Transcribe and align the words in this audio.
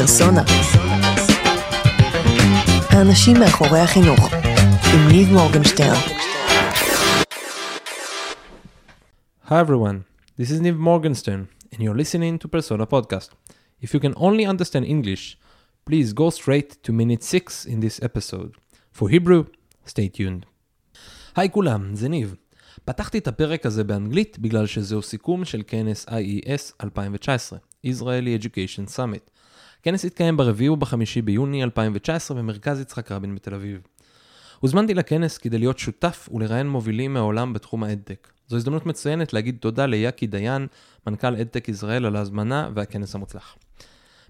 פרסונה. 0.00 0.42
האנשים 2.90 3.36
מאחורי 3.40 3.78
החינוך, 3.78 4.20
עם 4.94 5.08
ניב 5.12 5.28
מורגנשטרן. 5.32 6.00
Hi 9.48 9.54
everyone, 9.64 9.98
this 10.40 10.50
is 10.50 10.60
Niv 10.60 10.78
Morgenstern, 10.78 11.48
and 11.72 11.78
you're 11.82 11.98
listening 12.02 12.38
to 12.38 12.48
Persona 12.48 12.86
Podcast. 12.86 13.30
If 13.82 13.94
you 13.94 14.00
can 14.00 14.14
only 14.16 14.44
understand 14.46 14.84
English, 14.84 15.36
please 15.86 16.12
go 16.12 16.30
straight 16.30 16.70
to 16.84 16.92
minute 16.92 17.22
6 17.22 17.66
in 17.66 17.80
this 17.80 18.00
episode. 18.02 18.52
For 18.92 19.08
Hebrew, 19.08 19.44
stay 19.86 20.08
tuned. 20.08 20.46
היי 21.36 21.50
כולם, 21.50 21.94
זה 21.94 22.08
ניב. 22.08 22.34
פתחתי 22.84 23.18
את 23.18 23.28
הפרק 23.28 23.66
הזה 23.66 23.84
באנגלית 23.84 24.38
בגלל 24.38 24.66
שזהו 24.66 25.02
סיכום 25.02 25.44
של 25.44 25.62
כנס 25.66 26.06
IES 26.06 26.84
2019, 26.84 27.58
Israeli 27.86 28.42
Education 28.42 28.96
Summit. 28.96 29.30
הכנס 29.80 30.04
התקיים 30.04 30.36
ברביעי 30.36 30.68
ובחמישי 30.68 31.22
ביוני 31.22 31.62
2019 31.64 32.36
במרכז 32.36 32.80
יצחק 32.80 33.12
רבין 33.12 33.34
בתל 33.34 33.54
אביב. 33.54 33.80
הוזמנתי 34.60 34.94
לכנס 34.94 35.38
כדי 35.38 35.58
להיות 35.58 35.78
שותף 35.78 36.28
ולראיין 36.34 36.68
מובילים 36.68 37.14
מהעולם 37.14 37.52
בתחום 37.52 37.84
האדטק. 37.84 38.28
זו 38.48 38.56
הזדמנות 38.56 38.86
מצוינת 38.86 39.32
להגיד 39.32 39.56
תודה 39.60 39.86
ליאקי 39.86 40.26
דיין, 40.26 40.66
מנכ"ל 41.06 41.36
אדטק 41.36 41.68
ישראל, 41.68 42.06
על 42.06 42.16
ההזמנה 42.16 42.68
והכנס 42.74 43.14
המוצלח. 43.14 43.56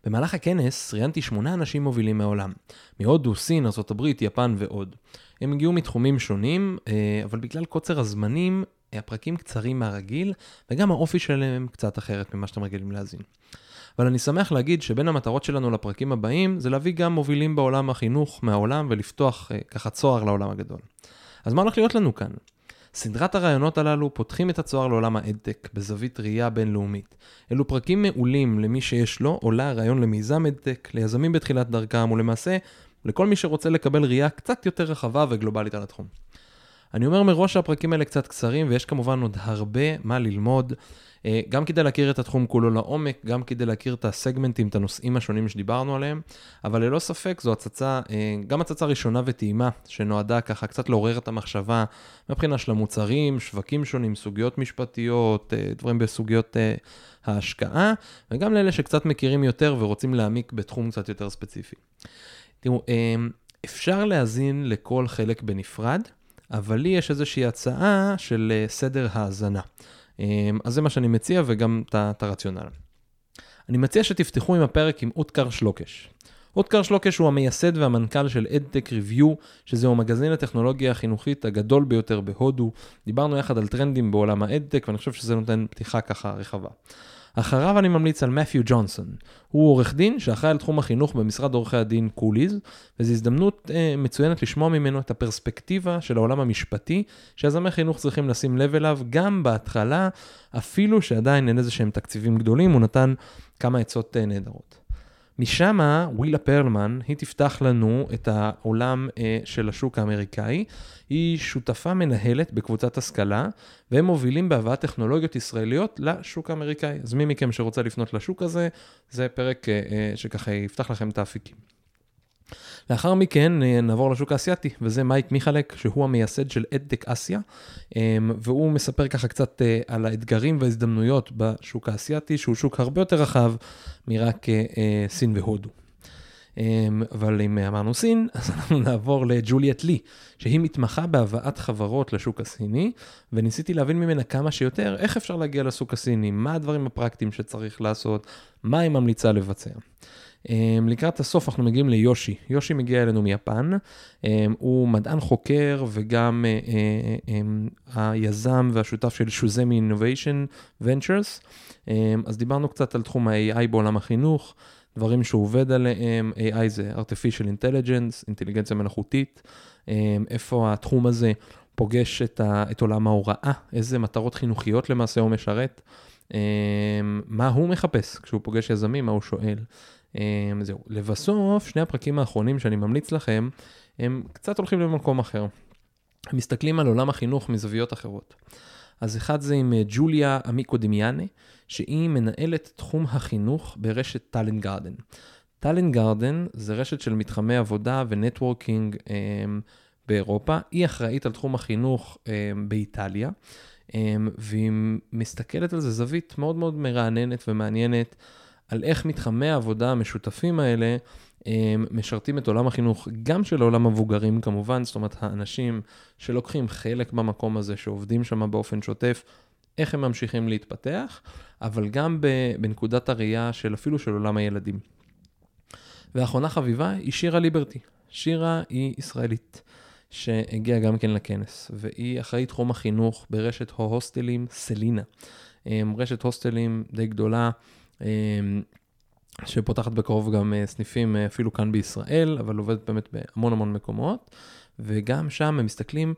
במהלך 0.05 0.35
הכנס 0.35 0.95
ראיינתי 0.95 1.23
שמונה 1.23 1.55
אנשים 1.55 1.83
מובילים 1.85 2.19
מהעולם, 2.19 2.53
מהודו, 3.01 3.35
סין, 3.35 3.67
ארה"ב, 3.67 4.07
יפן 4.21 4.55
ועוד. 4.59 4.97
הם 5.41 5.53
הגיעו 5.53 5.73
מתחומים 5.73 6.19
שונים, 6.19 6.79
אה, 6.89 7.21
אבל 7.25 7.41
בגלל 7.41 7.65
קוצר 7.65 8.01
הזמנים, 8.01 8.65
הפרקים 8.93 9.37
קצרים 9.37 9.79
מהרגיל, 9.79 10.33
וגם 10.71 10.91
האופי 10.91 11.19
שלהם 11.19 11.67
קצת 11.73 11.99
אחרת 11.99 12.35
ממה 12.35 12.47
שאתם 12.47 12.63
רגילים 12.63 12.93
להאזין. 12.93 13.21
אבל 13.99 14.07
אני 14.07 14.19
שמח 14.19 14.53
להגיד 14.53 14.83
שבין 14.83 15.09
המטרות 15.09 15.45
שלנו 15.45 15.71
לפרקים 15.71 16.13
הבאים, 16.13 16.61
זה 16.61 16.71
להביא 16.71 16.93
גם 16.93 17.13
מובילים 17.13 17.57
בעולם 17.57 17.91
החינוך 17.91 18.41
מהעולם 18.43 18.87
ולפתוח 18.91 19.53
אה, 19.53 19.59
ככה 19.71 19.91
צוהר 19.91 20.25
לעולם 20.25 20.51
הגדול. 20.51 20.79
אז 21.45 21.53
מה 21.53 21.63
הולך 21.63 21.79
להיות 21.79 21.95
לנו 21.95 22.15
כאן? 22.15 22.31
סדרת 22.95 23.35
הרעיונות 23.35 23.79
הללו 23.79 24.15
פותחים 24.15 24.51
את 24.51 24.59
הצוהר 24.59 24.87
לעולם 24.87 25.17
האדטק 25.17 25.69
בזווית 25.75 26.21
ראייה 26.21 26.51
בינלאומית. 26.51 27.17
אלו 27.53 27.69
פרקים 27.69 28.03
מעולים 28.03 28.59
למי 28.59 28.81
שיש 28.81 29.21
לו 29.21 29.39
עולה 29.43 29.73
רעיון 29.73 30.01
למיזם 30.01 30.47
אדטק, 30.47 30.89
ליזמים 30.95 31.33
בתחילת 31.33 31.71
דרכם, 31.71 32.11
ולמעשה 32.11 32.57
לכל 33.05 33.27
מי 33.27 33.37
שרוצה 33.37 33.71
לקבל 33.71 34.05
ראייה 34.05 34.29
קצת 34.29 34.67
יותר 34.67 34.85
רחבה 34.85 35.27
וגלובלית 35.29 35.75
על 35.75 35.83
התחום. 35.83 36.07
אני 36.95 37.07
אומר 37.07 37.23
מראש 37.23 37.53
שהפרקים 37.53 37.93
האלה 37.93 38.05
קצת 38.05 38.27
קצרים, 38.27 38.69
ויש 38.69 38.85
כמובן 38.85 39.21
עוד 39.21 39.37
הרבה 39.41 39.99
מה 40.05 40.19
ללמוד, 40.19 40.73
גם 41.49 41.65
כדי 41.65 41.83
להכיר 41.83 42.11
את 42.11 42.19
התחום 42.19 42.47
כולו 42.47 42.71
לעומק, 42.71 43.19
גם 43.27 43.43
כדי 43.43 43.67
להכיר 43.67 43.95
את 43.95 44.05
הסגמנטים, 44.05 44.69
את 44.69 44.75
הנושאים 44.75 45.17
השונים 45.17 45.49
שדיברנו 45.49 45.97
עליהם, 45.97 46.21
אבל 46.65 46.85
ללא 46.85 46.99
ספק 46.99 47.41
זו 47.41 47.53
הצצה, 47.53 48.01
אה, 48.11 48.37
גם 48.47 48.61
הצצה 48.61 48.87
ראשונה 48.87 49.23
וטעימה, 49.25 49.69
שנועדה 49.89 50.41
ככה 50.41 50.67
קצת 50.67 50.89
לעורר 50.89 51.19
את 51.19 51.29
המחשבה 51.29 51.85
מבחינה 52.29 52.59
של 52.59 52.71
המוצרים, 52.71 53.41
שווקים 53.41 53.85
שונים, 53.85 54.15
סוגיות 54.15 54.59
משפטיות, 54.59 55.55
אה, 55.57 55.73
דברים 55.77 55.99
בסוגיות 55.99 56.57
ההשקעה, 57.25 57.93
וגם 58.31 58.55
לאלה 58.55 58.73
שקצת 58.73 59.05
מכירים 59.05 59.45
יותר 59.45 59.77
ורוצים 59.79 60.15
להעמיק 60.15 60.53
בתחום 60.53 60.91
קצת 60.91 61.09
יותר 61.09 61.31
ספציפי. 61.31 61.77
תראו, 62.61 62.83
אפשר 63.65 64.05
להאזין 64.05 64.69
לכל 64.69 65.09
חלק 65.09 65.43
בנפרד, 65.43 66.03
אבל 66.51 66.77
לי 66.77 66.89
יש 66.89 67.11
איזושהי 67.11 67.45
הצעה 67.45 68.15
של 68.19 68.65
סדר 68.69 69.07
האזנה. 69.13 69.61
אמ, 70.19 70.59
אז 70.65 70.75
זה 70.75 70.83
מה 70.83 70.91
שאני 70.91 71.09
מציע 71.09 71.43
וגם 71.47 71.83
את 71.95 72.23
הרציונל. 72.23 72.69
אני 73.69 73.79
מציע 73.79 74.05
שתפתחו 74.05 74.57
עם 74.57 74.63
הפרק 74.63 75.03
עם 75.03 75.11
אוטקר 75.17 75.51
שלוקש. 75.51 76.11
אוטקר 76.57 76.83
שלוקש 76.83 77.19
הוא 77.19 77.29
המייסד 77.29 77.77
והמנכ"ל 77.77 78.29
של 78.29 78.47
EdTech 78.51 78.89
Review, 78.89 79.27
שזהו 79.67 79.95
מגזין 79.95 80.33
הטכנולוגיה 80.33 80.91
החינוכית 80.91 81.45
הגדול 81.45 81.85
ביותר 81.85 82.21
בהודו. 82.21 82.73
דיברנו 83.07 83.37
יחד 83.37 83.59
על 83.59 83.69
טרנדים 83.69 84.11
בעולם 84.11 84.43
ה-EdTech 84.43 84.85
ואני 84.87 84.99
חושב 84.99 85.13
שזה 85.13 85.35
נותן 85.35 85.67
פתיחה 85.71 86.01
ככה 86.01 86.31
רחבה. 86.33 86.69
אחריו 87.41 87.79
אני 87.79 87.89
ממליץ 87.89 88.23
על 88.23 88.31
מת'יו 88.31 88.63
ג'ונסון. 88.65 89.07
הוא 89.49 89.71
עורך 89.71 89.95
דין 89.95 90.19
שאחראי 90.19 90.51
על 90.51 90.59
תחום 90.59 90.79
החינוך 90.79 91.15
במשרד 91.15 91.55
עורכי 91.55 91.77
הדין 91.77 92.09
קוליז, 92.15 92.59
וזו 93.01 93.13
הזדמנות 93.13 93.71
אה, 93.75 93.95
מצוינת 93.99 94.43
לשמוע 94.43 94.69
ממנו 94.69 94.99
את 94.99 95.11
הפרספקטיבה 95.11 96.01
של 96.01 96.17
העולם 96.17 96.41
המשפטי, 96.41 97.03
שיזמי 97.37 97.71
חינוך 97.71 97.99
צריכים 97.99 98.29
לשים 98.29 98.59
לב 98.59 98.75
אליו 98.75 98.99
גם 99.11 99.43
בהתחלה, 99.43 100.09
אפילו 100.59 101.03
שעדיין 101.03 101.49
אין 101.49 101.59
איזה 101.59 101.71
שהם 101.71 101.91
תקציבים 101.91 102.39
גדולים, 102.39 102.73
הוא 102.73 102.81
נתן 102.81 103.15
כמה 103.61 103.79
עצות 103.79 104.17
אה, 104.17 104.27
נהדרות. 104.27 104.88
משם 105.39 105.79
ווילה 106.15 106.39
פרלמן, 106.39 106.99
היא 107.07 107.17
תפתח 107.17 107.63
לנו 107.63 108.09
את 108.15 108.29
העולם 108.29 109.09
אה, 109.19 109.39
של 109.45 109.69
השוק 109.69 109.99
האמריקאי. 109.99 110.65
היא 111.11 111.39
שותפה 111.39 111.95
מנהלת 111.95 112.53
בקבוצת 112.53 112.99
השכלה, 112.99 113.49
והם 113.91 114.05
מובילים 114.05 114.49
בהבאת 114.49 114.81
טכנולוגיות 114.81 115.37
ישראליות 115.37 116.01
לשוק 116.03 116.51
האמריקאי. 116.51 116.99
אז 117.03 117.15
מי 117.15 117.25
מכם 117.25 117.53
שרוצה 117.53 117.83
לפנות 117.83 118.15
לשוק 118.15 118.43
הזה, 118.43 118.69
זה 119.11 119.29
פרק 119.29 119.69
אה, 119.69 119.83
אה, 119.91 120.13
שככה 120.17 120.53
יפתח 120.53 120.91
לכם 120.91 121.09
את 121.09 121.19
האפיקים. 121.19 121.78
לאחר 122.91 123.15
מכן 123.15 123.63
אה, 123.63 123.81
נעבור 123.81 124.11
לשוק 124.11 124.33
האסייתי, 124.33 124.71
וזה 124.83 125.05
מייק 125.05 125.33
מיכלק, 125.33 125.75
שהוא 125.77 126.05
המייסד 126.05 126.51
של 126.51 126.65
אדטק 126.75 127.09
אסיה, 127.09 127.41
אמ, 127.97 128.31
והוא 128.39 128.73
מספר 128.73 129.09
ככה 129.09 129.29
קצת 129.29 129.63
אה, 129.63 129.81
על 129.87 130.07
האתגרים 130.07 130.59
וההזדמנויות 130.61 131.33
בשוק 131.37 131.89
האסייתי, 131.89 132.39
שהוא 132.39 132.55
שוק 132.55 132.81
הרבה 132.81 133.01
יותר 133.01 133.17
רחב 133.17 133.55
מרק 134.09 134.49
אה, 134.49 135.07
סין 135.09 135.33
והודו. 135.37 135.69
אבל 137.13 137.41
אם 137.41 137.59
אמרנו 137.59 137.95
סין, 137.95 138.29
אז 138.35 138.51
אנחנו 138.51 138.79
נעבור 138.79 139.27
לג'וליאט 139.27 139.85
לי, 139.85 139.99
שהיא 140.39 140.61
מתמחה 140.61 141.07
בהבאת 141.07 141.59
חברות 141.59 142.13
לשוק 142.13 142.41
הסיני, 142.41 142.93
וניסיתי 143.33 143.75
להבין 143.75 144.01
ממנה 144.01 144.23
כמה 144.23 144.51
שיותר 144.51 144.97
איך 144.99 145.17
אפשר 145.17 145.37
להגיע 145.37 145.63
לשוק 145.63 145.93
הסיני, 145.93 146.31
מה 146.31 146.55
הדברים 146.55 146.87
הפרקטיים 146.87 147.33
שצריך 147.33 147.81
לעשות, 147.81 148.27
מה 148.63 148.79
היא 148.79 148.91
ממליצה 148.91 149.33
לבצע. 149.33 149.71
Um, 150.47 150.51
לקראת 150.87 151.21
הסוף 151.21 151.49
אנחנו 151.49 151.65
מגיעים 151.65 151.89
ליושי. 151.89 152.35
יושי 152.51 152.75
מגיע 152.75 153.03
אלינו 153.03 153.23
מיפן, 153.23 153.71
um, 154.23 154.27
הוא 154.59 154.89
מדען 154.89 155.21
חוקר 155.21 155.85
וגם 155.89 156.45
uh, 156.45 156.67
uh, 156.67 157.29
um, 157.29 157.99
היזם 157.99 158.71
והשותף 158.73 159.15
של 159.15 159.29
שוזמי 159.29 159.75
אינוביישן 159.75 160.45
ונצ'רס. 160.81 161.41
אז 162.27 162.39
דיברנו 162.39 162.69
קצת 162.69 162.95
על 162.95 163.03
תחום 163.03 163.29
ה-AI 163.29 163.67
בעולם 163.71 163.97
החינוך, 163.97 164.55
דברים 164.97 165.25
שהוא 165.25 165.43
עובד 165.43 165.73
עליהם, 165.73 166.33
AI 166.37 166.69
זה 166.69 166.93
artificial 166.95 167.45
intelligence, 167.45 168.25
אינטליגנציה 168.29 168.77
מלאכותית, 168.77 169.43
איפה 170.31 170.73
התחום 170.73 171.07
הזה 171.07 171.33
פוגש 171.75 172.23
את, 172.23 172.41
ה, 172.41 172.65
את 172.71 172.81
עולם 172.81 173.07
ההוראה, 173.07 173.53
איזה 173.73 173.99
מטרות 173.99 174.35
חינוכיות 174.35 174.91
למעשה 174.91 175.21
הוא 175.21 175.31
משרת. 175.31 175.81
מה 177.27 177.49
הוא 177.49 177.69
מחפש 177.69 178.19
כשהוא 178.19 178.41
פוגש 178.45 178.71
יזמים, 178.71 179.07
מה 179.07 179.13
הוא 179.13 179.23
שואל. 179.23 179.59
אמ, 180.19 180.65
זהו. 180.65 180.79
לבסוף, 180.87 181.69
שני 181.69 181.83
הפרקים 181.83 182.19
האחרונים 182.19 182.59
שאני 182.59 182.77
ממליץ 182.77 183.13
לכם, 183.13 183.49
הם 183.99 184.23
קצת 184.33 184.59
הולכים 184.59 184.81
למקום 184.81 185.19
אחר. 185.19 185.47
הם 186.27 186.37
מסתכלים 186.37 186.81
על 186.81 186.87
עולם 186.87 187.09
החינוך 187.09 187.49
מזוויות 187.49 187.93
אחרות. 187.93 188.35
אז 189.01 189.17
אחד 189.17 189.41
זה 189.41 189.55
עם 189.55 189.73
אה, 189.73 189.83
ג'וליה 189.89 190.41
עמיקו 190.47 190.77
דמיאנה, 190.77 191.23
שהיא 191.69 192.09
מנהלת 192.09 192.73
תחום 192.77 193.05
החינוך 193.05 193.77
ברשת 193.81 194.23
Talent 194.31 194.63
Garden. 194.63 194.95
Talent 195.61 195.95
Garden 195.95 196.47
זה 196.53 196.75
רשת 196.75 197.01
של 197.01 197.15
מתחמי 197.15 197.57
עבודה 197.57 198.05
ו 198.09 198.17
networking 198.17 198.97
אמ, 198.97 199.11
באירופה. 200.09 200.59
היא 200.71 200.85
אחראית 200.85 201.27
על 201.27 201.33
תחום 201.33 201.55
החינוך 201.55 202.19
אמ, 202.25 202.29
באיטליה, 202.69 203.31
um, 203.89 203.95
והיא 204.39 204.73
מסתכלת 205.13 205.73
על 205.73 205.81
זה 205.81 205.91
זווית 205.91 206.35
מאוד 206.39 206.57
מאוד 206.57 206.75
מרעננת 206.75 207.45
ומעניינת. 207.49 208.17
על 208.69 208.85
איך 208.85 209.05
מתחמי 209.05 209.49
העבודה 209.49 209.91
המשותפים 209.91 210.61
האלה 210.61 210.97
משרתים 211.91 212.39
את 212.39 212.47
עולם 212.49 212.67
החינוך, 212.67 213.09
גם 213.23 213.45
של 213.45 213.63
עולם 213.63 213.87
המבוגרים 213.87 214.41
כמובן, 214.41 214.85
זאת 214.85 214.95
אומרת, 214.95 215.17
האנשים 215.21 215.81
שלוקחים 216.19 216.69
חלק 216.69 217.13
במקום 217.13 217.57
הזה, 217.57 217.77
שעובדים 217.77 218.25
שם 218.25 218.51
באופן 218.51 218.83
שוטף, 218.83 219.25
איך 219.79 219.95
הם 219.95 220.01
ממשיכים 220.01 220.49
להתפתח, 220.49 221.21
אבל 221.63 221.89
גם 221.89 222.21
בנקודת 222.61 223.09
הראייה 223.09 223.53
של 223.53 223.75
אפילו 223.75 223.99
של 223.99 224.13
עולם 224.13 224.37
הילדים. 224.37 224.79
ואחרונה 226.15 226.49
חביבה 226.49 226.91
היא 226.91 227.13
שירה 227.13 227.39
ליברטי. 227.39 227.79
שירה 228.11 228.63
היא 228.69 228.95
ישראלית, 228.99 229.63
שהגיעה 230.11 230.79
גם 230.79 230.99
כן 230.99 231.11
לכנס, 231.11 231.71
והיא 231.75 232.21
אחראית 232.21 232.49
תחום 232.49 232.71
החינוך 232.71 233.27
ברשת 233.31 233.73
ההוסטלים 233.79 234.47
Selina. 234.51 235.03
רשת 235.99 236.23
הוסטלים 236.23 236.85
די 236.93 237.07
גדולה. 237.07 237.51
אמ, 238.03 238.63
שפותחת 239.45 239.93
בקרוב 239.93 240.35
גם 240.37 240.55
אה, 240.55 240.67
סניפים 240.67 241.17
אה, 241.17 241.27
אפילו 241.27 241.53
כאן 241.53 241.73
בישראל, 241.73 242.39
אבל 242.41 242.57
עובדת 242.57 242.91
באמת 242.91 243.09
בהמון 243.13 243.53
המון 243.53 243.73
מקומות, 243.73 244.31
וגם 244.79 245.31
שם 245.31 245.59
הם 245.59 245.65
מסתכלים 245.65 246.15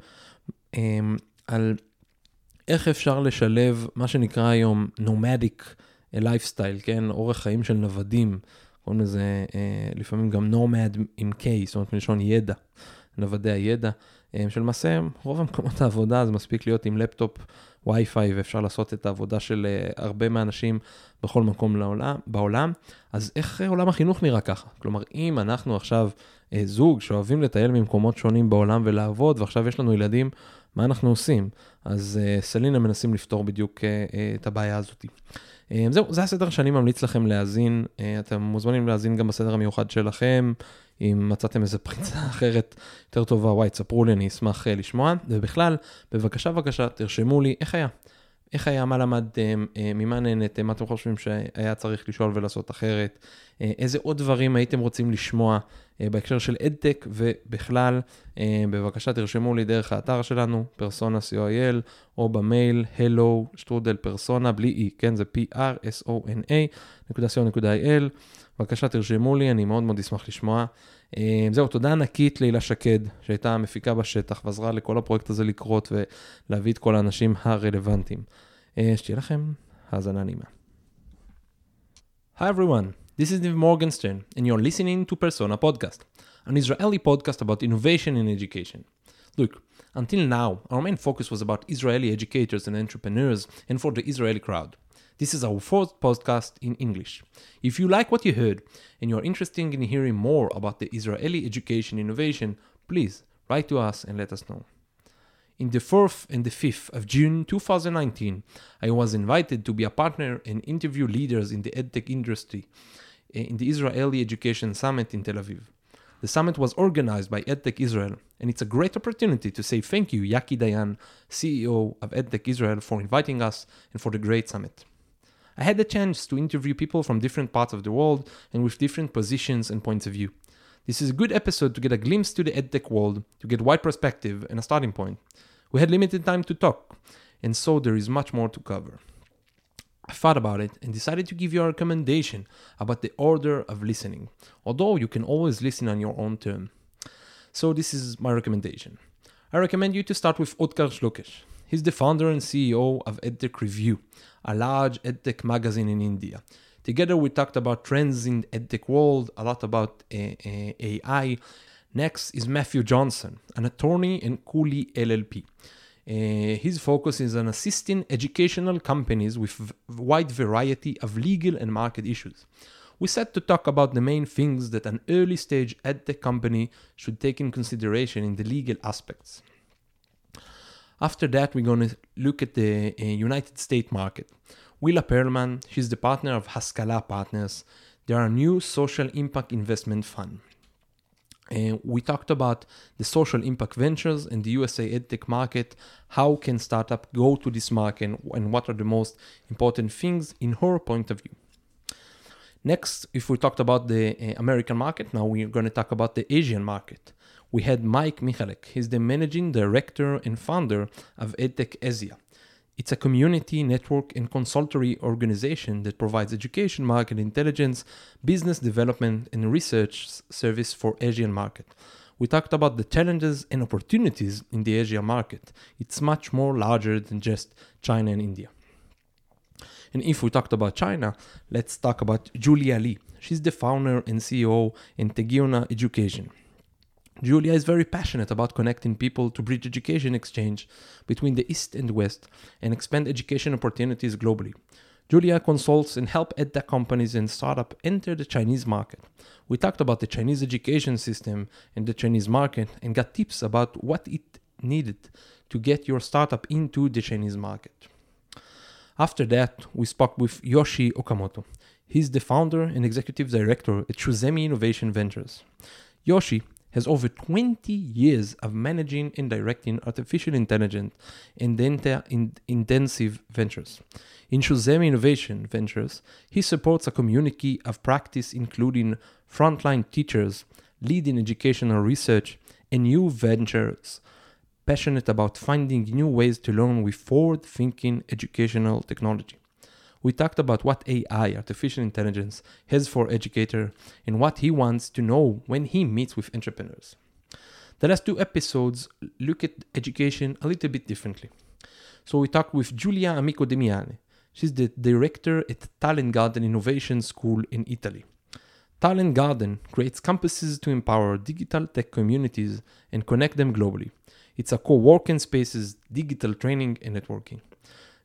אמ, 0.74 1.16
על 1.46 1.76
איך 2.68 2.88
אפשר 2.88 3.20
לשלב 3.20 3.86
מה 3.94 4.08
שנקרא 4.08 4.48
היום 4.48 4.88
nomadic 4.98 5.74
lifestyle, 6.12 6.78
כן? 6.82 7.10
אורח 7.10 7.38
חיים 7.38 7.64
של 7.64 7.74
נוודים, 7.74 8.38
קוראים 8.84 9.00
לזה 9.00 9.44
אה, 9.54 9.90
לפעמים 9.94 10.30
גם 10.30 10.50
נומד 10.50 10.96
עם 11.16 11.30
K, 11.40 11.44
זאת 11.66 11.74
אומרת 11.74 11.92
מלשון 11.92 12.20
ידע, 12.20 12.54
נוודי 13.18 13.50
הידע, 13.50 13.90
אה, 14.34 14.44
שלמעשה 14.48 15.00
רוב 15.22 15.40
המקומות 15.40 15.80
העבודה 15.80 16.26
זה 16.26 16.32
מספיק 16.32 16.66
להיות 16.66 16.86
עם 16.86 16.96
לפטופ 16.96 17.36
וי-פיי 17.86 18.34
ואפשר 18.34 18.60
לעשות 18.60 18.94
את 18.94 19.06
העבודה 19.06 19.40
של 19.40 19.66
אה, 19.68 20.04
הרבה 20.04 20.28
מהאנשים 20.28 20.78
בכל 21.22 21.42
מקום 21.42 21.76
לעולם, 21.76 22.16
בעולם. 22.26 22.72
אז 23.12 23.32
איך 23.36 23.60
אה, 23.60 23.68
עולם 23.68 23.88
החינוך 23.88 24.22
נראה 24.22 24.40
ככה? 24.40 24.68
כלומר, 24.78 25.02
אם 25.14 25.38
אנחנו 25.38 25.76
עכשיו 25.76 26.10
אה, 26.52 26.62
זוג 26.64 27.00
שאוהבים 27.00 27.42
לטייל 27.42 27.70
ממקומות 27.70 28.16
שונים 28.16 28.50
בעולם 28.50 28.82
ולעבוד, 28.84 29.40
ועכשיו 29.40 29.68
יש 29.68 29.80
לנו 29.80 29.92
ילדים, 29.92 30.30
מה 30.76 30.84
אנחנו 30.84 31.10
עושים? 31.10 31.48
אז 31.84 32.20
סלינה 32.40 32.78
מנסים 32.78 33.14
לפתור 33.14 33.44
בדיוק 33.44 33.80
את 34.40 34.46
הבעיה 34.46 34.76
הזאת. 34.76 35.04
Uh, 35.72 35.74
זהו, 35.90 36.06
זה 36.14 36.22
הסדר 36.22 36.50
שאני 36.50 36.70
ממליץ 36.70 37.02
לכם 37.02 37.26
להאזין. 37.26 37.84
Uh, 37.96 38.00
אתם 38.20 38.42
מוזמנים 38.42 38.88
להאזין 38.88 39.16
גם 39.16 39.28
בסדר 39.28 39.54
המיוחד 39.54 39.90
שלכם. 39.90 40.52
אם 41.00 41.28
מצאתם 41.28 41.62
איזה 41.62 41.78
פריצה 41.78 42.26
אחרת 42.30 42.74
יותר 43.06 43.24
טובה, 43.24 43.48
וואי, 43.52 43.70
תספרו 43.70 44.04
לי, 44.04 44.12
אני 44.12 44.28
אשמח 44.28 44.66
uh, 44.66 44.70
לשמוע. 44.70 45.14
ובכלל, 45.28 45.76
בבקשה, 46.12 46.52
בבקשה, 46.52 46.88
תרשמו 46.88 47.40
לי 47.40 47.54
איך 47.60 47.74
היה. 47.74 47.86
איך 48.52 48.68
היה, 48.68 48.84
מה 48.84 48.98
למדתם, 48.98 49.66
אה, 49.76 49.92
ממה 49.94 50.20
נהנתם, 50.20 50.66
מה 50.66 50.72
אתם 50.72 50.86
חושבים 50.86 51.16
שהיה 51.16 51.74
צריך 51.74 52.08
לשאול 52.08 52.32
ולעשות 52.34 52.70
אחרת, 52.70 53.18
אה, 53.60 53.72
איזה 53.78 53.98
עוד 54.02 54.18
דברים 54.18 54.56
הייתם 54.56 54.78
רוצים 54.78 55.10
לשמוע 55.10 55.58
אה, 56.00 56.10
בהקשר 56.10 56.38
של 56.38 56.56
אדטק 56.66 57.06
ובכלל, 57.10 58.00
בבקשה 58.70 59.12
תרשמו 59.12 59.54
לי 59.54 59.64
דרך 59.64 59.92
האתר 59.92 60.22
שלנו, 60.22 60.64
פרסונה 60.76 61.18
co.il, 61.18 61.80
או 62.18 62.28
במייל 62.28 62.84
hello 62.98 63.56
שטרודל 63.56 63.96
פרסונה, 63.96 64.52
בלי 64.52 64.88
e, 64.88 64.94
כן, 64.98 65.16
זה 65.16 65.24
p-r-s-o-n-a, 65.24 66.54
נקודה 67.10 67.28
co.il, 67.28 68.08
בבקשה 68.60 68.88
תרשמו 68.88 69.36
לי, 69.36 69.50
אני 69.50 69.64
מאוד 69.64 69.82
מאוד 69.82 69.98
אשמח 69.98 70.28
לשמוע. 70.28 70.64
זהו, 71.52 71.68
תודה 71.68 71.92
ענקית 71.92 72.40
להילה 72.40 72.60
שקד, 72.60 72.98
שהייתה 73.22 73.54
המפיקה 73.54 73.94
בשטח 73.94 74.42
ועזרה 74.44 74.72
לכל 74.72 74.98
הפרויקט 74.98 75.30
הזה 75.30 75.44
לקרות 75.44 75.92
ולהביא 76.50 76.72
את 76.72 76.78
כל 76.78 76.96
האנשים 76.96 77.34
הרלוונטיים. 77.42 78.22
שתהיה 78.96 79.18
לכם 79.18 79.52
האזנה 79.90 80.24
נעימה. 80.24 80.44
Hi 82.38 82.42
everyone, 82.42 82.92
this 83.20 83.30
is 83.30 83.40
Niv 83.40 83.54
Morgenstern, 83.54 84.38
and 84.38 84.46
you're 84.46 84.62
listening 84.68 85.04
to 85.10 85.16
Persona 85.16 85.56
Podcast, 85.56 86.00
an 86.46 86.56
Israeli 86.56 86.98
podcast 86.98 87.40
about 87.42 87.62
innovation 87.62 88.16
in 88.16 88.28
education. 88.28 88.80
Look, 89.38 89.52
until 89.94 90.22
now, 90.38 90.50
our 90.70 90.82
main 90.82 90.98
focus 91.06 91.26
was 91.30 91.40
about 91.46 91.64
Israeli 91.74 92.08
educators 92.16 92.66
and 92.68 92.76
entrepreneurs 92.76 93.40
and 93.68 93.76
for 93.82 93.92
the 93.96 94.04
Israeli 94.12 94.42
crowd. 94.48 94.70
This 95.20 95.34
is 95.34 95.44
our 95.44 95.60
fourth 95.60 96.00
podcast 96.00 96.52
in 96.62 96.76
English. 96.76 97.22
If 97.62 97.78
you 97.78 97.86
like 97.86 98.10
what 98.10 98.24
you 98.24 98.32
heard 98.32 98.62
and 99.02 99.10
you're 99.10 99.22
interested 99.22 99.74
in 99.74 99.82
hearing 99.82 100.14
more 100.14 100.48
about 100.54 100.78
the 100.78 100.88
Israeli 100.94 101.44
education 101.44 101.98
innovation, 101.98 102.56
please 102.88 103.22
write 103.46 103.68
to 103.68 103.78
us 103.78 104.02
and 104.02 104.16
let 104.16 104.32
us 104.32 104.48
know. 104.48 104.64
In 105.58 105.68
the 105.68 105.78
4th 105.78 106.24
and 106.30 106.42
the 106.42 106.48
5th 106.48 106.88
of 106.94 107.04
June 107.04 107.44
2019, 107.44 108.44
I 108.80 108.90
was 108.92 109.12
invited 109.12 109.66
to 109.66 109.74
be 109.74 109.84
a 109.84 109.90
partner 109.90 110.40
and 110.46 110.64
interview 110.66 111.06
leaders 111.06 111.52
in 111.52 111.60
the 111.60 111.72
edtech 111.72 112.08
industry 112.08 112.64
eh, 113.34 113.42
in 113.42 113.58
the 113.58 113.68
Israeli 113.68 114.22
Education 114.22 114.72
Summit 114.72 115.12
in 115.12 115.22
Tel 115.22 115.34
Aviv. 115.34 115.64
The 116.22 116.28
summit 116.28 116.56
was 116.56 116.72
organized 116.74 117.30
by 117.30 117.42
EdTech 117.42 117.78
Israel, 117.78 118.16
and 118.40 118.48
it's 118.48 118.62
a 118.62 118.72
great 118.76 118.96
opportunity 118.96 119.50
to 119.50 119.62
say 119.62 119.82
thank 119.82 120.14
you, 120.14 120.22
Yaki 120.22 120.56
Dayan, 120.56 120.96
CEO 121.28 121.96
of 122.00 122.10
EdTech 122.10 122.48
Israel, 122.48 122.80
for 122.80 123.02
inviting 123.02 123.42
us 123.42 123.66
and 123.92 124.00
for 124.00 124.10
the 124.10 124.18
great 124.18 124.48
summit. 124.48 124.84
I 125.60 125.64
had 125.64 125.76
the 125.76 125.84
chance 125.84 126.26
to 126.26 126.38
interview 126.38 126.72
people 126.72 127.02
from 127.02 127.18
different 127.18 127.52
parts 127.52 127.74
of 127.74 127.82
the 127.82 127.92
world 127.92 128.30
and 128.50 128.64
with 128.64 128.78
different 128.78 129.12
positions 129.12 129.70
and 129.70 129.84
points 129.84 130.06
of 130.06 130.14
view. 130.14 130.32
This 130.86 131.02
is 131.02 131.10
a 131.10 131.12
good 131.20 131.32
episode 131.32 131.74
to 131.74 131.82
get 131.82 131.92
a 131.92 131.98
glimpse 131.98 132.32
to 132.32 132.42
the 132.42 132.50
EdTech 132.50 132.90
world, 132.90 133.22
to 133.40 133.46
get 133.46 133.60
wide 133.60 133.82
perspective 133.82 134.46
and 134.48 134.58
a 134.58 134.62
starting 134.62 134.92
point. 134.92 135.18
We 135.70 135.80
had 135.80 135.90
limited 135.90 136.24
time 136.24 136.44
to 136.44 136.54
talk, 136.54 136.96
and 137.42 137.54
so 137.54 137.78
there 137.78 137.94
is 137.94 138.08
much 138.08 138.32
more 138.32 138.48
to 138.48 138.60
cover. 138.60 139.00
I 140.08 140.14
thought 140.14 140.38
about 140.38 140.62
it 140.62 140.72
and 140.80 140.94
decided 140.94 141.28
to 141.28 141.34
give 141.34 141.52
you 141.52 141.62
a 141.62 141.66
recommendation 141.66 142.46
about 142.80 143.02
the 143.02 143.12
order 143.18 143.60
of 143.62 143.82
listening, 143.82 144.30
although 144.64 144.96
you 144.96 145.08
can 145.08 145.22
always 145.22 145.60
listen 145.60 145.88
on 145.88 146.00
your 146.00 146.18
own 146.18 146.38
term. 146.38 146.70
So, 147.52 147.74
this 147.74 147.92
is 147.92 148.18
my 148.18 148.32
recommendation. 148.32 148.96
I 149.52 149.58
recommend 149.58 149.94
you 149.94 150.02
to 150.04 150.14
start 150.14 150.38
with 150.38 150.56
Otkar 150.56 150.88
Shlokesh. 150.88 151.42
He's 151.66 151.82
the 151.82 151.92
founder 151.92 152.30
and 152.30 152.40
CEO 152.40 153.02
of 153.06 153.20
EdTech 153.20 153.60
Review, 153.60 154.00
a 154.44 154.54
large 154.54 155.00
EdTech 155.02 155.44
magazine 155.44 155.88
in 155.88 156.00
India. 156.00 156.42
Together, 156.82 157.16
we 157.16 157.28
talked 157.28 157.56
about 157.56 157.84
trends 157.84 158.26
in 158.26 158.44
EdTech 158.44 158.88
world, 158.88 159.30
a 159.36 159.44
lot 159.44 159.62
about 159.62 160.02
uh, 160.12 160.16
uh, 160.16 160.72
AI, 160.80 161.36
Next 161.92 162.30
is 162.36 162.46
Matthew 162.46 162.84
Johnson, 162.84 163.40
an 163.56 163.64
attorney 163.64 164.18
in 164.18 164.36
Cooley 164.38 164.92
LLP. 164.94 165.42
Uh, 166.08 166.56
his 166.56 166.78
focus 166.78 167.20
is 167.20 167.34
on 167.34 167.48
assisting 167.48 168.06
educational 168.08 168.78
companies 168.78 169.36
with 169.36 169.72
a 169.88 170.00
wide 170.00 170.30
variety 170.30 171.00
of 171.00 171.16
legal 171.18 171.56
and 171.56 171.72
market 171.72 172.06
issues. 172.06 172.46
We 173.00 173.08
set 173.08 173.34
to 173.34 173.40
talk 173.40 173.66
about 173.66 173.94
the 173.94 174.00
main 174.00 174.24
things 174.24 174.70
that 174.70 174.86
an 174.86 175.00
early 175.08 175.34
stage 175.34 175.76
edtech 175.82 176.20
company 176.20 176.70
should 176.94 177.18
take 177.18 177.40
in 177.40 177.50
consideration 177.50 178.22
in 178.22 178.36
the 178.36 178.44
legal 178.44 178.76
aspects. 178.84 179.42
After 181.00 181.26
that, 181.28 181.54
we're 181.54 181.64
going 181.64 181.88
to 181.88 181.96
look 182.16 182.42
at 182.42 182.54
the 182.54 182.94
uh, 183.00 183.04
United 183.04 183.58
States 183.58 183.90
market. 183.90 184.28
Willa 184.80 185.02
Perlman, 185.02 185.62
she's 185.68 185.88
the 185.88 185.96
partner 185.96 186.32
of 186.34 186.48
Haskala 186.48 187.06
Partners. 187.06 187.64
They 188.06 188.14
are 188.14 188.26
a 188.26 188.30
new 188.30 188.60
social 188.60 189.08
impact 189.14 189.52
investment 189.52 190.04
fund. 190.04 190.40
Uh, 191.50 191.78
we 191.82 192.00
talked 192.00 192.30
about 192.30 192.64
the 192.98 193.04
social 193.04 193.42
impact 193.42 193.74
ventures 193.74 194.26
in 194.26 194.42
the 194.42 194.50
USA 194.50 194.88
edtech 194.88 195.26
market. 195.26 195.74
How 196.08 196.36
can 196.36 196.58
startup 196.58 197.12
go 197.12 197.34
to 197.36 197.50
this 197.50 197.70
market, 197.70 198.20
and 198.34 198.52
what 198.52 198.68
are 198.68 198.74
the 198.74 198.84
most 198.84 199.16
important 199.48 199.92
things 199.92 200.34
in 200.40 200.52
her 200.54 200.78
point 200.78 201.10
of 201.10 201.22
view? 201.22 201.34
Next, 202.62 203.06
if 203.14 203.28
we 203.30 203.38
talked 203.38 203.58
about 203.58 203.88
the 203.88 204.16
uh, 204.16 204.34
American 204.36 204.76
market, 204.76 205.12
now 205.12 205.24
we're 205.24 205.48
going 205.48 205.64
to 205.64 205.70
talk 205.70 205.92
about 205.92 206.14
the 206.14 206.32
Asian 206.32 206.62
market. 206.62 207.12
We 207.52 207.62
had 207.62 207.82
Mike 207.84 208.20
Michalek. 208.20 208.66
He's 208.66 208.90
the 208.90 209.00
managing 209.00 209.52
director 209.52 210.16
and 210.24 210.38
founder 210.38 210.88
of 211.18 211.34
EdTech 211.36 211.76
Asia. 211.82 212.16
It's 212.78 212.92
a 212.92 212.96
community, 212.96 213.62
network, 213.62 214.14
and 214.16 214.30
consultory 214.30 214.98
organization 215.00 215.82
that 215.82 215.98
provides 215.98 216.32
education, 216.32 216.86
market 216.86 217.18
intelligence, 217.18 217.84
business 218.24 218.58
development, 218.58 219.28
and 219.32 219.52
research 219.52 220.08
service 220.30 220.72
for 220.72 220.96
Asian 221.00 221.32
market. 221.32 221.66
We 222.18 222.26
talked 222.26 222.52
about 222.52 222.76
the 222.76 222.84
challenges 222.84 223.46
and 223.50 223.62
opportunities 223.62 224.44
in 224.52 224.64
the 224.64 224.76
Asia 224.76 225.02
market. 225.02 225.52
It's 225.78 226.00
much 226.00 226.32
more 226.32 226.56
larger 226.56 227.00
than 227.00 227.20
just 227.20 227.54
China 227.82 228.12
and 228.12 228.22
India. 228.22 228.48
And 229.92 230.02
if 230.04 230.22
we 230.22 230.30
talked 230.30 230.52
about 230.52 230.76
China, 230.76 231.16
let's 231.50 231.76
talk 231.76 232.00
about 232.00 232.30
Julia 232.34 232.78
Lee. 232.78 232.98
She's 233.18 233.42
the 233.42 233.50
founder 233.50 234.04
and 234.06 234.20
CEO 234.20 234.72
in 234.96 235.10
Tegiona 235.10 235.70
Education. 235.70 236.30
Julia 237.22 237.52
is 237.52 237.64
very 237.64 237.84
passionate 237.84 238.30
about 238.30 238.54
connecting 238.54 238.96
people 238.96 239.30
to 239.30 239.42
bridge 239.42 239.66
education 239.66 240.14
exchange 240.14 240.66
between 241.06 241.34
the 241.34 241.44
East 241.50 241.74
and 241.74 241.90
West 241.90 242.28
and 242.62 242.72
expand 242.72 243.06
education 243.06 243.52
opportunities 243.52 244.16
globally. 244.16 244.54
Julia 245.10 245.40
consults 245.40 245.96
and 245.96 246.08
help 246.08 246.32
edtech 246.36 246.66
companies 246.66 247.14
and 247.14 247.28
startups 247.28 247.76
enter 247.84 248.14
the 248.14 248.24
Chinese 248.24 248.66
market. 248.66 249.00
We 249.48 249.58
talked 249.58 249.80
about 249.80 250.00
the 250.00 250.06
Chinese 250.06 250.42
education 250.42 250.96
system 250.96 251.48
and 251.76 251.86
the 251.86 251.94
Chinese 251.94 252.28
market 252.28 252.68
and 252.80 252.94
got 252.94 253.12
tips 253.12 253.42
about 253.42 253.82
what 253.82 254.06
it 254.06 254.38
needed 254.62 255.10
to 255.50 255.58
get 255.58 255.88
your 255.88 256.00
startup 256.00 256.46
into 256.48 256.88
the 256.88 257.02
Chinese 257.02 257.36
market. 257.36 257.88
After 258.98 259.26
that, 259.26 259.66
we 259.74 259.84
spoke 259.86 260.16
with 260.16 260.42
Yoshi 260.44 260.90
Okamoto. 260.92 261.44
He's 261.86 262.12
the 262.12 262.20
founder 262.20 262.62
and 262.62 262.84
executive 262.84 263.30
director 263.30 263.80
at 263.80 263.96
Shuzemi 263.96 264.44
Innovation 264.44 264.92
Ventures. 264.92 265.42
Yoshi 266.04 266.42
has 266.72 266.86
over 266.86 267.08
20 267.08 267.72
years 267.72 268.34
of 268.34 268.54
managing 268.54 269.12
and 269.16 269.30
directing 269.30 269.80
artificial 269.86 270.34
intelligence 270.34 270.94
and 271.38 271.58
data 271.58 272.04
in 272.08 272.32
intensive 272.46 273.22
ventures. 273.30 273.80
In 274.30 274.40
Shuzemi 274.40 274.86
Innovation 274.86 275.46
Ventures, 275.46 276.02
he 276.30 276.42
supports 276.42 276.86
a 276.86 276.92
community 276.92 277.60
of 277.64 277.82
practice 277.82 278.32
including 278.32 278.96
frontline 279.28 279.90
teachers, 279.90 280.44
leading 280.80 281.18
educational 281.18 281.80
research, 281.80 282.38
and 282.70 282.84
new 282.84 283.10
ventures 283.10 284.00
passionate 284.70 285.08
about 285.08 285.36
finding 285.36 285.82
new 285.82 286.06
ways 286.06 286.38
to 286.38 286.52
learn 286.52 286.84
with 286.84 286.94
forward 286.94 287.42
thinking 287.42 288.04
educational 288.08 288.80
technology. 288.82 289.39
We 290.02 290.12
talked 290.12 290.38
about 290.38 290.64
what 290.64 290.82
AI, 290.86 291.34
artificial 291.34 291.82
intelligence, 291.82 292.42
has 292.68 292.88
for 292.88 293.10
educator 293.10 293.72
and 294.06 294.18
what 294.18 294.38
he 294.38 294.50
wants 294.50 294.88
to 294.90 295.02
know 295.02 295.42
when 295.46 295.66
he 295.66 295.84
meets 295.84 296.16
with 296.16 296.34
entrepreneurs. 296.34 296.96
The 297.80 297.88
last 297.88 298.06
two 298.06 298.18
episodes 298.20 298.88
look 299.18 299.44
at 299.44 299.64
education 299.74 300.38
a 300.40 300.48
little 300.48 300.70
bit 300.70 300.86
differently. 300.86 301.30
So 302.04 302.18
we 302.18 302.28
talked 302.28 302.54
with 302.54 302.76
Giulia 302.76 303.12
Amico 303.12 303.44
Demiani. 303.44 303.98
She's 304.32 304.54
the 304.54 304.68
director 304.80 305.44
at 305.50 305.68
Talent 305.80 306.12
Garden 306.12 306.44
Innovation 306.44 307.02
School 307.02 307.42
in 307.50 307.64
Italy. 307.66 308.04
Talent 308.80 309.14
Garden 309.14 309.60
creates 309.72 310.00
campuses 310.00 310.58
to 310.62 310.70
empower 310.70 311.18
digital 311.18 311.66
tech 311.66 311.90
communities 311.90 312.62
and 312.90 313.06
connect 313.06 313.36
them 313.36 313.52
globally. 313.52 313.90
It's 314.36 314.52
a 314.52 314.58
co-working 314.58 315.18
spaces, 315.18 315.76
digital 315.92 316.32
training, 316.32 316.78
and 316.80 316.96
networking. 316.96 317.40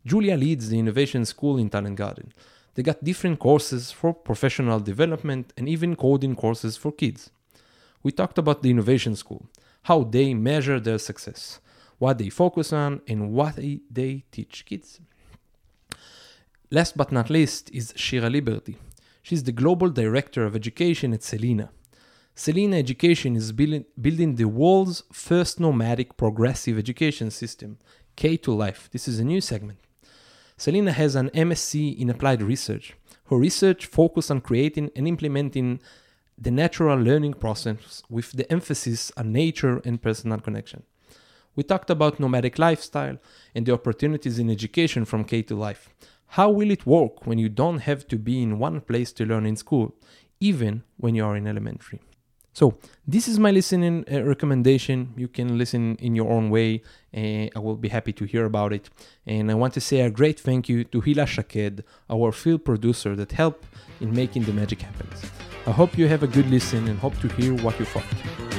Julia 0.05 0.37
leads 0.37 0.69
the 0.69 0.77
innovation 0.77 1.25
school 1.25 1.57
in 1.57 1.69
Talent 1.69 1.95
Garden. 1.95 2.31
They 2.75 2.83
got 2.83 3.03
different 3.03 3.39
courses 3.39 3.91
for 3.91 4.13
professional 4.13 4.79
development 4.79 5.51
and 5.57 5.67
even 5.67 5.95
coding 5.95 6.35
courses 6.35 6.77
for 6.77 6.91
kids. 6.91 7.31
We 8.03 8.11
talked 8.11 8.37
about 8.37 8.61
the 8.61 8.69
innovation 8.69 9.15
school, 9.15 9.47
how 9.83 10.03
they 10.03 10.33
measure 10.33 10.79
their 10.79 10.99
success, 10.99 11.59
what 11.97 12.17
they 12.19 12.29
focus 12.29 12.71
on, 12.71 13.01
and 13.07 13.31
what 13.31 13.55
they 13.55 14.25
teach 14.31 14.65
kids. 14.65 14.99
Last 16.69 16.97
but 16.97 17.11
not 17.11 17.29
least 17.29 17.71
is 17.71 17.93
Shira 17.95 18.29
Liberty. 18.29 18.77
She's 19.23 19.43
the 19.43 19.51
global 19.51 19.89
director 19.89 20.45
of 20.45 20.55
education 20.55 21.13
at 21.13 21.23
Selina. 21.23 21.71
Selina 22.35 22.77
Education 22.77 23.35
is 23.35 23.51
building, 23.53 23.85
building 23.99 24.35
the 24.35 24.45
world's 24.45 25.03
first 25.11 25.59
nomadic 25.59 26.17
progressive 26.17 26.77
education 26.77 27.31
system, 27.31 27.77
K 28.15 28.35
to 28.37 28.53
Life. 28.53 28.89
This 28.91 29.07
is 29.07 29.19
a 29.19 29.23
new 29.23 29.39
segment. 29.39 29.79
Selina 30.57 30.93
has 30.93 31.15
an 31.15 31.29
MSc 31.31 31.99
in 31.99 32.09
applied 32.09 32.41
research. 32.41 32.95
Her 33.29 33.37
research 33.37 33.85
focuses 33.85 34.31
on 34.31 34.39
creating 34.39 34.89
and 34.95 35.05
implementing 35.07 35.81
the 36.37 36.51
natural 36.51 36.97
learning 36.97 37.33
process 37.33 38.03
with 38.09 38.31
the 38.31 38.49
emphasis 38.51 39.11
on 39.17 39.33
nature 39.33 39.81
and 39.83 40.01
personal 40.01 40.39
connection. 40.39 40.83
We 41.55 41.63
talked 41.63 41.89
about 41.89 42.19
nomadic 42.19 42.57
lifestyle 42.57 43.17
and 43.53 43.65
the 43.65 43.73
opportunities 43.73 44.39
in 44.39 44.49
education 44.49 45.03
from 45.03 45.25
K 45.25 45.41
to 45.43 45.55
Life. 45.55 45.89
How 46.27 46.49
will 46.49 46.71
it 46.71 46.85
work 46.85 47.25
when 47.25 47.37
you 47.37 47.49
don't 47.49 47.79
have 47.79 48.07
to 48.07 48.17
be 48.17 48.41
in 48.41 48.59
one 48.59 48.81
place 48.81 49.11
to 49.13 49.25
learn 49.25 49.45
in 49.45 49.55
school, 49.57 49.95
even 50.39 50.83
when 50.97 51.15
you 51.15 51.25
are 51.25 51.35
in 51.35 51.47
elementary? 51.47 52.01
So, 52.55 52.73
this 53.05 53.27
is 53.27 53.37
my 53.37 53.51
listening 53.51 54.05
uh, 54.09 54.23
recommendation. 54.23 55.13
You 55.17 55.27
can 55.27 55.57
listen 55.57 55.97
in 55.97 56.15
your 56.15 56.31
own 56.31 56.49
way. 56.49 56.83
Uh, 57.13 57.47
I 57.53 57.59
will 57.59 57.75
be 57.75 57.89
happy 57.89 58.13
to 58.13 58.23
hear 58.23 58.45
about 58.45 58.71
it. 58.71 58.89
And 59.27 59.51
I 59.51 59.55
want 59.55 59.73
to 59.73 59.81
say 59.81 59.99
a 59.99 60.09
great 60.09 60.39
thank 60.39 60.69
you 60.69 60.85
to 60.85 61.01
Hila 61.01 61.27
Shaked, 61.27 61.81
our 62.09 62.31
field 62.31 62.63
producer 62.63 63.13
that 63.17 63.33
helped 63.33 63.65
in 63.99 64.15
making 64.15 64.43
the 64.43 64.53
magic 64.53 64.83
happen. 64.83 65.09
I 65.67 65.71
hope 65.71 65.97
you 65.97 66.07
have 66.07 66.23
a 66.23 66.27
good 66.27 66.49
listen 66.49 66.87
and 66.87 66.97
hope 66.97 67.19
to 67.19 67.27
hear 67.27 67.53
what 67.55 67.77
you 67.77 67.83
thought. 67.83 68.54